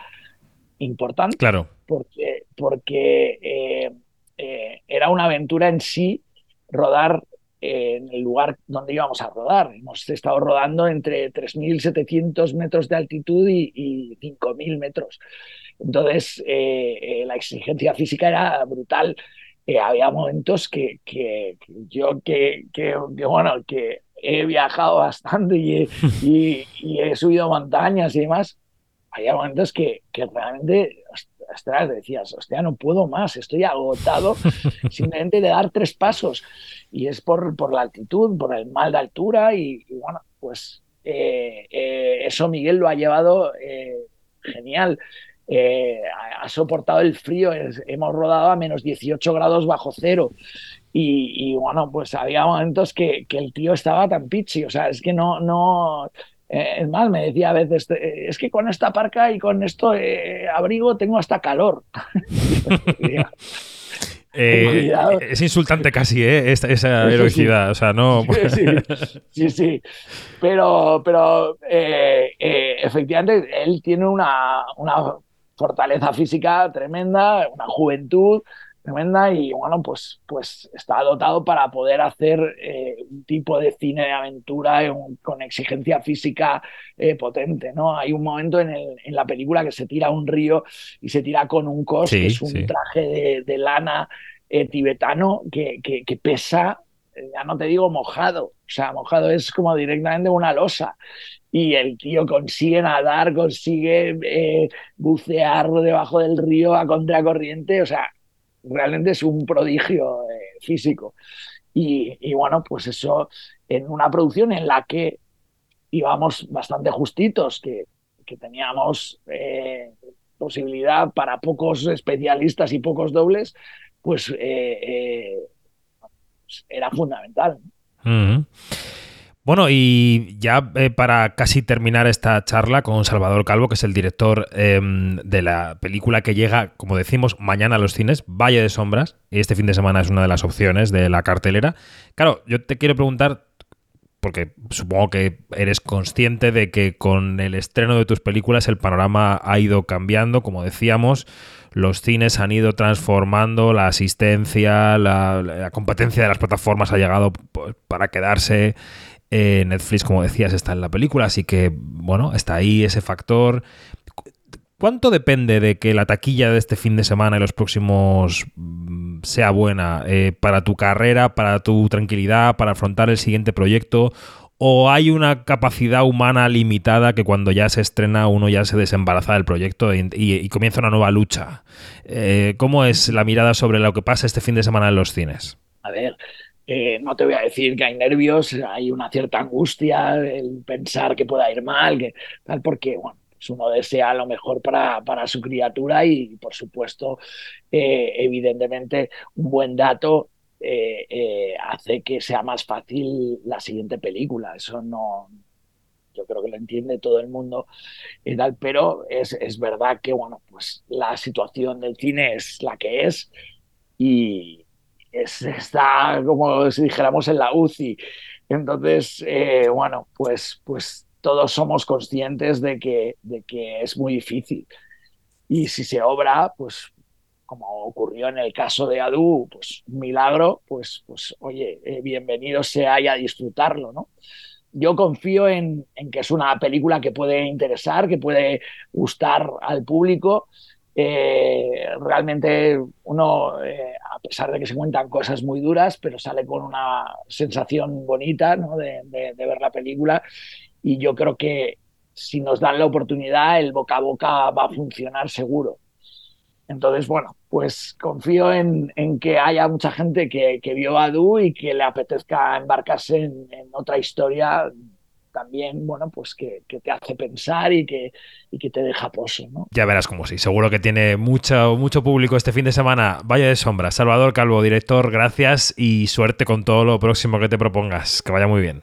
importante. 0.79 1.39
Claro. 1.39 1.67
Porque, 1.87 2.45
porque 2.55 3.39
eh, 3.41 3.93
eh, 4.37 4.83
era 4.87 5.09
una 5.09 5.25
aventura 5.25 5.69
en 5.71 5.81
sí 5.81 6.21
rodar 6.69 7.23
eh, 7.63 7.97
en 7.97 8.13
el 8.13 8.21
lugar 8.21 8.59
donde 8.67 8.93
íbamos 8.93 9.23
a 9.23 9.31
rodar. 9.31 9.73
Hemos 9.75 10.07
estado 10.11 10.39
rodando 10.39 10.87
entre 10.87 11.33
3.700 11.33 12.55
metros 12.55 12.87
de 12.87 12.97
altitud 12.97 13.49
y, 13.49 14.19
5.000 14.21 14.79
metros. 14.79 15.19
Entonces, 15.79 16.45
eh, 16.47 17.25
la 17.27 17.35
exigencia 17.35 17.95
física 17.95 18.29
era 18.29 18.63
brutal. 18.67 19.17
Había 19.81 20.11
momentos 20.11 20.69
que, 20.69 21.01
que, 21.05 21.57
yo, 21.89 22.21
que, 22.25 22.67
que, 22.73 22.95
bueno, 22.97 23.63
que 23.67 24.03
he 24.17 24.45
viajado 24.47 24.97
bastante 24.99 25.57
y 25.57 25.89
y 26.23 27.01
he, 27.01 27.17
subido 27.17 27.49
montañas 27.49 28.15
y 28.17 28.21
demás, 28.21 28.59
había 29.11 29.35
momentos 29.35 29.73
que, 29.73 30.03
que 30.13 30.27
realmente 30.27 31.05
ostras, 31.53 31.89
decías, 31.89 32.33
hostia, 32.35 32.63
no 32.63 32.75
puedo 32.75 33.07
más, 33.07 33.37
estoy 33.37 33.65
agotado 33.65 34.37
simplemente 34.91 35.41
de 35.41 35.49
dar 35.49 35.71
tres 35.71 35.95
pasos. 35.95 36.43
Y 36.91 37.07
es 37.07 37.21
por, 37.21 37.55
por 37.57 37.73
la 37.73 37.83
altitud, 37.83 38.37
por 38.39 38.55
el 38.55 38.67
mal 38.67 38.93
de 38.93 38.99
altura 38.99 39.55
y, 39.55 39.85
bueno, 39.91 40.21
pues 40.41 40.83
eh, 41.05 41.67
eh, 41.71 42.27
eso 42.27 42.49
Miguel 42.49 42.77
lo 42.77 42.89
ha 42.89 42.95
llevado 42.95 43.53
eh, 43.57 43.97
genial. 44.43 44.99
Ha 45.49 46.49
soportado 46.49 47.01
el 47.01 47.17
frío, 47.17 47.53
hemos 47.53 48.13
rodado 48.13 48.51
a 48.51 48.57
menos 48.57 48.83
18 48.83 49.33
grados 49.33 49.67
bajo 49.67 49.93
cero. 49.93 50.33
Y, 50.95 51.55
bueno, 51.55 51.91
pues 51.91 52.15
había 52.15 52.45
momentos 52.45 52.93
que, 52.93 53.25
que, 53.27 53.39
el 53.39 53.55
tío 53.55 53.73
estaba 53.73 54.07
tan 54.09 54.29
pichi, 54.29 54.65
o 54.65 54.71
sea, 54.71 54.91
es 54.91 55.01
que 55.01 55.15
no, 55.15 55.41
no, 55.41 56.11
eh, 56.53 56.83
es 56.83 56.89
más, 56.89 57.09
me 57.09 57.25
decía 57.25 57.51
a 57.51 57.55
veces, 57.55 57.91
eh, 57.91 58.27
es 58.29 58.37
que 58.37 58.51
con 58.51 58.69
esta 58.69 58.93
parca 58.93 59.33
y 59.33 59.39
con 59.39 59.63
esto 59.63 59.95
eh, 59.95 60.47
abrigo 60.55 60.99
tengo 60.99 61.17
hasta 61.17 61.41
calor. 61.41 61.83
es 64.35 65.41
insultante 65.41 65.91
casi, 65.91 66.23
esa 66.23 67.11
heroicidad. 67.11 67.71
O 67.71 67.75
sea, 67.75 67.95
no. 67.95 68.25
Sí, 69.31 69.49
sí. 69.49 69.81
Pero, 70.43 71.01
pero 71.03 71.57
efectivamente, 71.69 73.49
él 73.65 73.81
tiene 73.83 74.07
una, 74.07 74.67
una 74.77 75.15
fortaleza 75.63 76.13
física 76.13 76.71
tremenda, 76.73 77.49
una 77.49 77.67
juventud 77.69 78.43
tremenda 78.83 79.33
y 79.33 79.53
bueno, 79.53 79.81
pues, 79.81 80.21
pues 80.27 80.69
está 80.75 81.03
dotado 81.03 81.45
para 81.45 81.71
poder 81.71 82.01
hacer 82.01 82.41
eh, 82.61 82.97
un 83.09 83.23
tipo 83.23 83.61
de 83.61 83.71
cine 83.79 84.03
de 84.03 84.11
aventura 84.11 84.81
con 85.23 85.41
exigencia 85.41 86.01
física 86.01 86.61
eh, 86.97 87.15
potente, 87.15 87.73
¿no? 87.73 87.97
Hay 87.97 88.13
un 88.13 88.25
momento 88.25 88.59
en, 88.59 88.71
el, 88.71 88.97
en, 89.05 89.15
la 89.15 89.25
película 89.25 89.65
que 89.65 89.71
se 89.71 89.87
tira 89.87 90.09
a 90.09 90.11
un 90.11 90.27
río 90.27 90.65
y 91.01 91.09
se 91.11 91.23
tira 91.23 91.47
con 91.47 91.69
un 91.69 91.85
cos, 91.85 92.11
que 92.11 92.27
es 92.27 92.43
un 92.43 92.67
traje 92.67 93.45
de, 93.47 93.59
lana 93.59 94.09
eh, 94.49 94.67
tibetano 94.67 95.43
que, 95.53 95.81
que, 95.81 96.17
pesa, 96.17 96.81
ya 97.35 97.45
no 97.45 97.57
te 97.59 97.65
digo 97.65 97.91
mojado, 97.91 98.47
o 98.47 98.53
sea, 98.67 98.93
mojado 98.93 99.31
es 99.31 99.51
como 99.51 99.75
directamente 99.77 100.31
una 100.31 100.53
losa 100.53 100.97
y 101.51 101.75
el 101.75 101.99
tío 101.99 102.27
consigue 102.27 102.81
nadar, 102.81 103.35
consigue 103.35 104.69
bucear 104.97 105.71
debajo 105.71 106.21
del 106.21 106.39
río 106.39 106.75
a 106.75 106.87
contracorriente, 106.87 107.83
o 107.83 107.87
sea, 107.87 108.09
realmente 108.63 109.11
es 109.11 109.23
un 109.23 109.45
prodigio 109.47 110.23
eh, 110.31 110.59
físico. 110.61 111.15
Y, 111.75 112.35
bueno, 112.35 112.63
pues 112.63 112.87
eso 112.87 113.31
en 113.67 113.89
una 113.89 114.11
producción 114.11 114.53
en 114.53 114.67
la 114.67 114.85
que 114.87 115.19
íbamos 115.91 116.47
bastante 116.51 116.91
justitos, 116.91 117.61
que, 117.61 117.87
teníamos 118.41 119.21
eh, 119.27 119.91
posibilidad 120.39 121.13
para 121.13 121.39
pocos 121.39 121.87
especialistas 121.87 122.73
y 122.73 122.79
pocos 122.79 123.13
dobles, 123.13 123.55
pues, 124.01 124.35
eh, 124.39 125.37
era 126.69 126.91
fundamental. 126.91 127.59
Bueno, 129.45 129.67
y 129.69 130.37
ya 130.39 130.71
eh, 130.77 130.91
para 130.91 131.35
casi 131.35 131.63
terminar 131.63 132.07
esta 132.07 132.45
charla 132.45 132.83
con 132.83 133.05
Salvador 133.05 133.45
Calvo, 133.45 133.69
que 133.69 133.75
es 133.75 133.83
el 133.83 133.93
director 133.93 134.47
em, 134.53 135.17
de 135.17 135.43
la 135.43 135.79
película 135.81 136.21
que 136.21 136.37
llega, 136.37 136.75
como 136.77 136.97
decimos, 136.97 137.35
mañana 137.41 137.75
a 137.75 137.79
los 137.81 137.93
cines, 137.93 138.23
Valle 138.29 138.63
de 138.63 138.69
Sombras, 138.69 139.17
y 139.31 139.41
este 139.41 139.57
fin 139.57 139.67
de 139.67 139.75
semana 139.75 140.01
es 140.01 140.11
una 140.11 140.23
de 140.23 140.29
las 140.29 140.45
opciones 140.45 140.93
de 140.93 141.09
la 141.09 141.25
cartelera. 141.25 141.75
Claro, 142.15 142.45
yo 142.47 142.65
te 142.65 142.79
quiero 142.79 142.95
preguntar 142.95 143.49
porque 144.23 144.53
supongo 144.71 145.11
que 145.11 145.41
eres 145.57 145.81
consciente 145.81 146.53
de 146.53 146.71
que 146.71 146.97
con 146.97 147.41
el 147.41 147.57
estreno 147.57 147.99
de 147.99 148.05
tus 148.05 148.21
películas 148.21 148.69
el 148.69 148.79
panorama 148.79 149.41
ha 149.43 149.59
ido 149.59 149.83
cambiando, 149.83 150.45
como 150.45 150.63
decíamos, 150.63 151.27
los 151.73 152.03
cines 152.03 152.39
han 152.39 152.53
ido 152.53 152.73
transformando, 152.75 153.73
la 153.73 153.89
asistencia, 153.89 154.97
la, 154.97 155.71
competencia 155.73 156.23
de 156.23 156.29
las 156.29 156.39
plataformas 156.39 156.93
ha 156.93 156.99
llegado 156.99 157.33
para 157.89 158.09
quedarse. 158.09 158.77
Eh, 159.33 159.65
Netflix, 159.67 160.05
como 160.05 160.23
decías, 160.23 160.53
está 160.53 160.71
en 160.71 160.83
la 160.83 160.89
película, 160.89 161.25
así 161.25 161.43
que, 161.43 161.73
bueno, 161.75 162.33
está 162.33 162.55
ahí 162.55 162.85
ese 162.85 163.01
factor. 163.01 163.65
¿Cuánto 164.79 165.11
depende 165.11 165.59
de 165.59 165.79
que 165.79 165.95
la 165.95 166.07
taquilla 166.07 166.53
de 166.53 166.59
este 166.59 166.77
fin 166.77 166.95
de 166.95 167.03
semana 167.03 167.39
y 167.39 167.41
los 167.41 167.53
próximos 167.53 168.45
mm, 168.55 169.12
sea 169.23 169.51
buena 169.51 170.05
eh, 170.07 170.33
para 170.39 170.63
tu 170.65 170.77
carrera, 170.77 171.35
para 171.35 171.61
tu 171.61 171.89
tranquilidad, 171.89 172.57
para 172.57 172.73
afrontar 172.73 173.11
el 173.11 173.19
siguiente 173.19 173.53
proyecto? 173.53 174.13
¿O 174.59 174.91
hay 174.91 175.11
una 175.11 175.45
capacidad 175.45 176.05
humana 176.05 176.49
limitada 176.49 177.15
que 177.15 177.25
cuando 177.25 177.51
ya 177.51 177.69
se 177.69 177.81
estrena 177.81 178.29
uno 178.29 178.49
ya 178.49 178.65
se 178.65 178.77
desembaraza 178.77 179.33
del 179.35 179.45
proyecto 179.45 179.93
y, 179.93 180.49
comienza 180.51 180.81
una 180.81 180.91
nueva 180.91 181.11
lucha? 181.11 181.65
Eh, 182.05 182.55
¿Cómo 182.59 182.85
es 182.85 183.09
la 183.09 183.25
mirada 183.25 183.55
sobre 183.55 183.81
lo 183.81 183.93
que 183.93 184.03
pasa 184.03 184.27
este 184.27 184.41
fin 184.41 184.55
de 184.55 184.63
semana 184.63 184.89
en 184.89 184.95
los 184.95 185.13
cines? 185.13 185.59
A 185.83 185.91
ver, 185.91 186.17
eh, 186.69 187.01
no 187.01 187.17
te 187.17 187.25
voy 187.25 187.35
a 187.35 187.41
decir 187.41 187.75
que 187.75 187.85
hay 187.85 187.97
nervios, 187.97 188.55
hay 188.69 188.93
una 188.93 189.11
cierta 189.11 189.41
angustia, 189.41 190.15
el 190.15 190.63
pensar 190.65 191.17
que 191.17 191.27
pueda 191.27 191.51
ir 191.51 191.61
mal, 191.63 191.99
que 191.99 192.15
tal, 192.45 192.63
porque 192.63 192.97
bueno, 192.97 193.19
uno 193.51 193.69
desea 193.71 194.15
lo 194.15 194.27
mejor 194.27 194.61
para, 194.63 195.03
para 195.03 195.27
su 195.27 195.41
criatura 195.41 196.05
y, 196.05 196.37
por 196.37 196.55
supuesto, 196.55 197.19
eh, 197.71 198.13
evidentemente, 198.19 199.11
un 199.35 199.51
buen 199.51 199.77
dato 199.77 200.31
eh, 200.61 201.07
eh, 201.09 201.55
hace 201.63 202.03
que 202.03 202.21
sea 202.21 202.43
más 202.43 202.65
fácil 202.65 203.41
la 203.45 203.61
siguiente 203.61 203.99
película. 203.99 204.55
Eso 204.57 204.83
no, 204.83 205.29
yo 206.15 206.25
creo 206.27 206.43
que 206.43 206.51
lo 206.51 206.57
entiende 206.57 206.99
todo 206.99 207.21
el 207.21 207.29
mundo 207.29 207.67
y 208.25 208.37
tal, 208.37 208.57
pero 208.57 209.07
es, 209.09 209.33
es, 209.35 209.59
verdad 209.59 210.01
que, 210.03 210.13
bueno, 210.13 210.43
pues 210.49 210.85
la 210.89 211.17
situación 211.17 211.81
del 211.81 211.97
cine 211.97 212.35
es 212.35 212.63
la 212.63 212.77
que 212.77 213.07
es 213.07 213.31
y 213.99 214.65
es, 215.11 215.43
está 215.43 216.23
como 216.25 216.71
si 216.71 216.85
dijéramos 216.85 217.29
en 217.29 217.39
la 217.39 217.53
UCI. 217.55 217.97
Entonces, 218.49 219.25
bueno, 219.73 220.09
pues, 220.15 220.61
pues 220.65 221.07
todos 221.23 221.53
somos 221.53 221.87
conscientes 221.87 222.61
de 222.61 222.79
que, 222.79 223.17
de 223.23 223.43
que 223.45 223.81
es 223.81 223.97
muy 223.97 224.15
difícil. 224.15 224.67
Y 225.49 225.69
si 225.69 225.85
se 225.85 226.03
obra, 226.03 226.53
pues 226.59 226.93
como 227.47 227.67
ocurrió 227.85 228.29
en 228.29 228.39
el 228.39 228.53
caso 228.53 228.87
de 228.87 229.01
Adu, 229.01 229.47
pues 229.51 229.83
un 229.87 229.99
milagro, 229.99 230.63
pues, 230.67 231.05
pues 231.07 231.35
oye, 231.39 231.81
eh, 231.85 232.01
bienvenido 232.03 232.63
sea 232.63 233.01
y 233.01 233.09
a 233.09 233.15
disfrutarlo, 233.15 233.93
¿no? 233.93 234.09
Yo 234.73 234.97
confío 234.97 235.49
en, 235.49 235.85
en, 235.95 236.11
que 236.11 236.21
es 236.21 236.31
una 236.31 236.59
película 236.59 237.01
que 237.01 237.13
puede 237.13 237.45
interesar, 237.45 238.09
que 238.09 238.17
puede 238.17 238.63
gustar 238.91 239.51
al 239.61 239.85
público. 239.85 240.49
Eh, 240.95 241.89
realmente 242.01 242.81
uno, 243.05 243.63
eh, 243.63 243.93
a 244.11 244.19
pesar 244.19 244.51
de 244.51 244.59
que 244.59 244.67
se 244.67 244.75
cuentan 244.75 245.11
cosas 245.11 245.43
muy 245.43 245.61
duras, 245.61 245.99
pero 245.99 246.19
sale 246.19 246.47
con 246.47 246.63
una 246.63 247.05
sensación 247.29 248.07
bonita 248.07 248.57
¿no? 248.57 248.79
de, 248.79 249.03
de, 249.05 249.35
de 249.35 249.47
ver 249.47 249.61
la 249.61 249.71
película 249.71 250.23
y 250.83 250.99
yo 250.99 251.15
creo 251.15 251.37
que 251.37 251.79
si 252.15 252.41
nos 252.41 252.61
dan 252.61 252.79
la 252.79 252.87
oportunidad, 252.87 253.61
el 253.61 253.73
boca 253.73 253.97
a 253.97 254.01
boca 254.01 254.51
va 254.51 254.67
a 254.67 254.69
funcionar 254.69 255.29
seguro. 255.29 255.79
Entonces, 256.69 257.07
bueno, 257.07 257.37
pues 257.49 257.95
confío 258.01 258.53
en, 258.53 258.91
que 259.21 259.39
haya 259.39 259.69
mucha 259.69 259.91
gente 259.91 260.29
que, 260.29 260.61
vio 260.75 260.99
a 260.99 261.11
Du 261.11 261.39
y 261.39 261.53
que 261.53 261.75
le 261.75 261.83
apetezca 261.83 262.57
embarcarse 262.57 263.25
en, 263.25 263.49
otra 263.73 263.99
historia 263.99 264.71
también, 265.33 265.87
bueno, 265.87 266.11
pues 266.11 266.35
que, 266.35 266.63
te 266.69 266.91
hace 266.91 267.15
pensar 267.15 267.73
y 267.73 267.87
que, 267.87 268.13
que 268.59 268.71
te 268.71 268.83
deja 268.83 269.11
poso, 269.11 269.45
¿no? 269.51 269.67
Ya 269.71 269.87
verás 269.87 270.07
como 270.07 270.27
sí. 270.27 270.37
Seguro 270.37 270.69
que 270.69 270.79
tiene 270.79 271.17
mucho, 271.17 271.77
mucho 271.79 272.03
público 272.03 272.37
este 272.37 272.53
fin 272.53 272.67
de 272.67 272.73
semana. 272.73 273.19
Vaya 273.25 273.49
de 273.49 273.57
sombra. 273.57 273.91
Salvador 273.91 274.35
Calvo, 274.35 274.63
director, 274.63 275.11
gracias 275.11 275.73
y 275.77 276.07
suerte 276.09 276.45
con 276.45 276.65
todo 276.65 276.85
lo 276.85 276.99
próximo 276.99 277.39
que 277.39 277.49
te 277.49 277.57
propongas. 277.57 278.23
Que 278.23 278.33
vaya 278.33 278.47
muy 278.47 278.61
bien. 278.61 278.83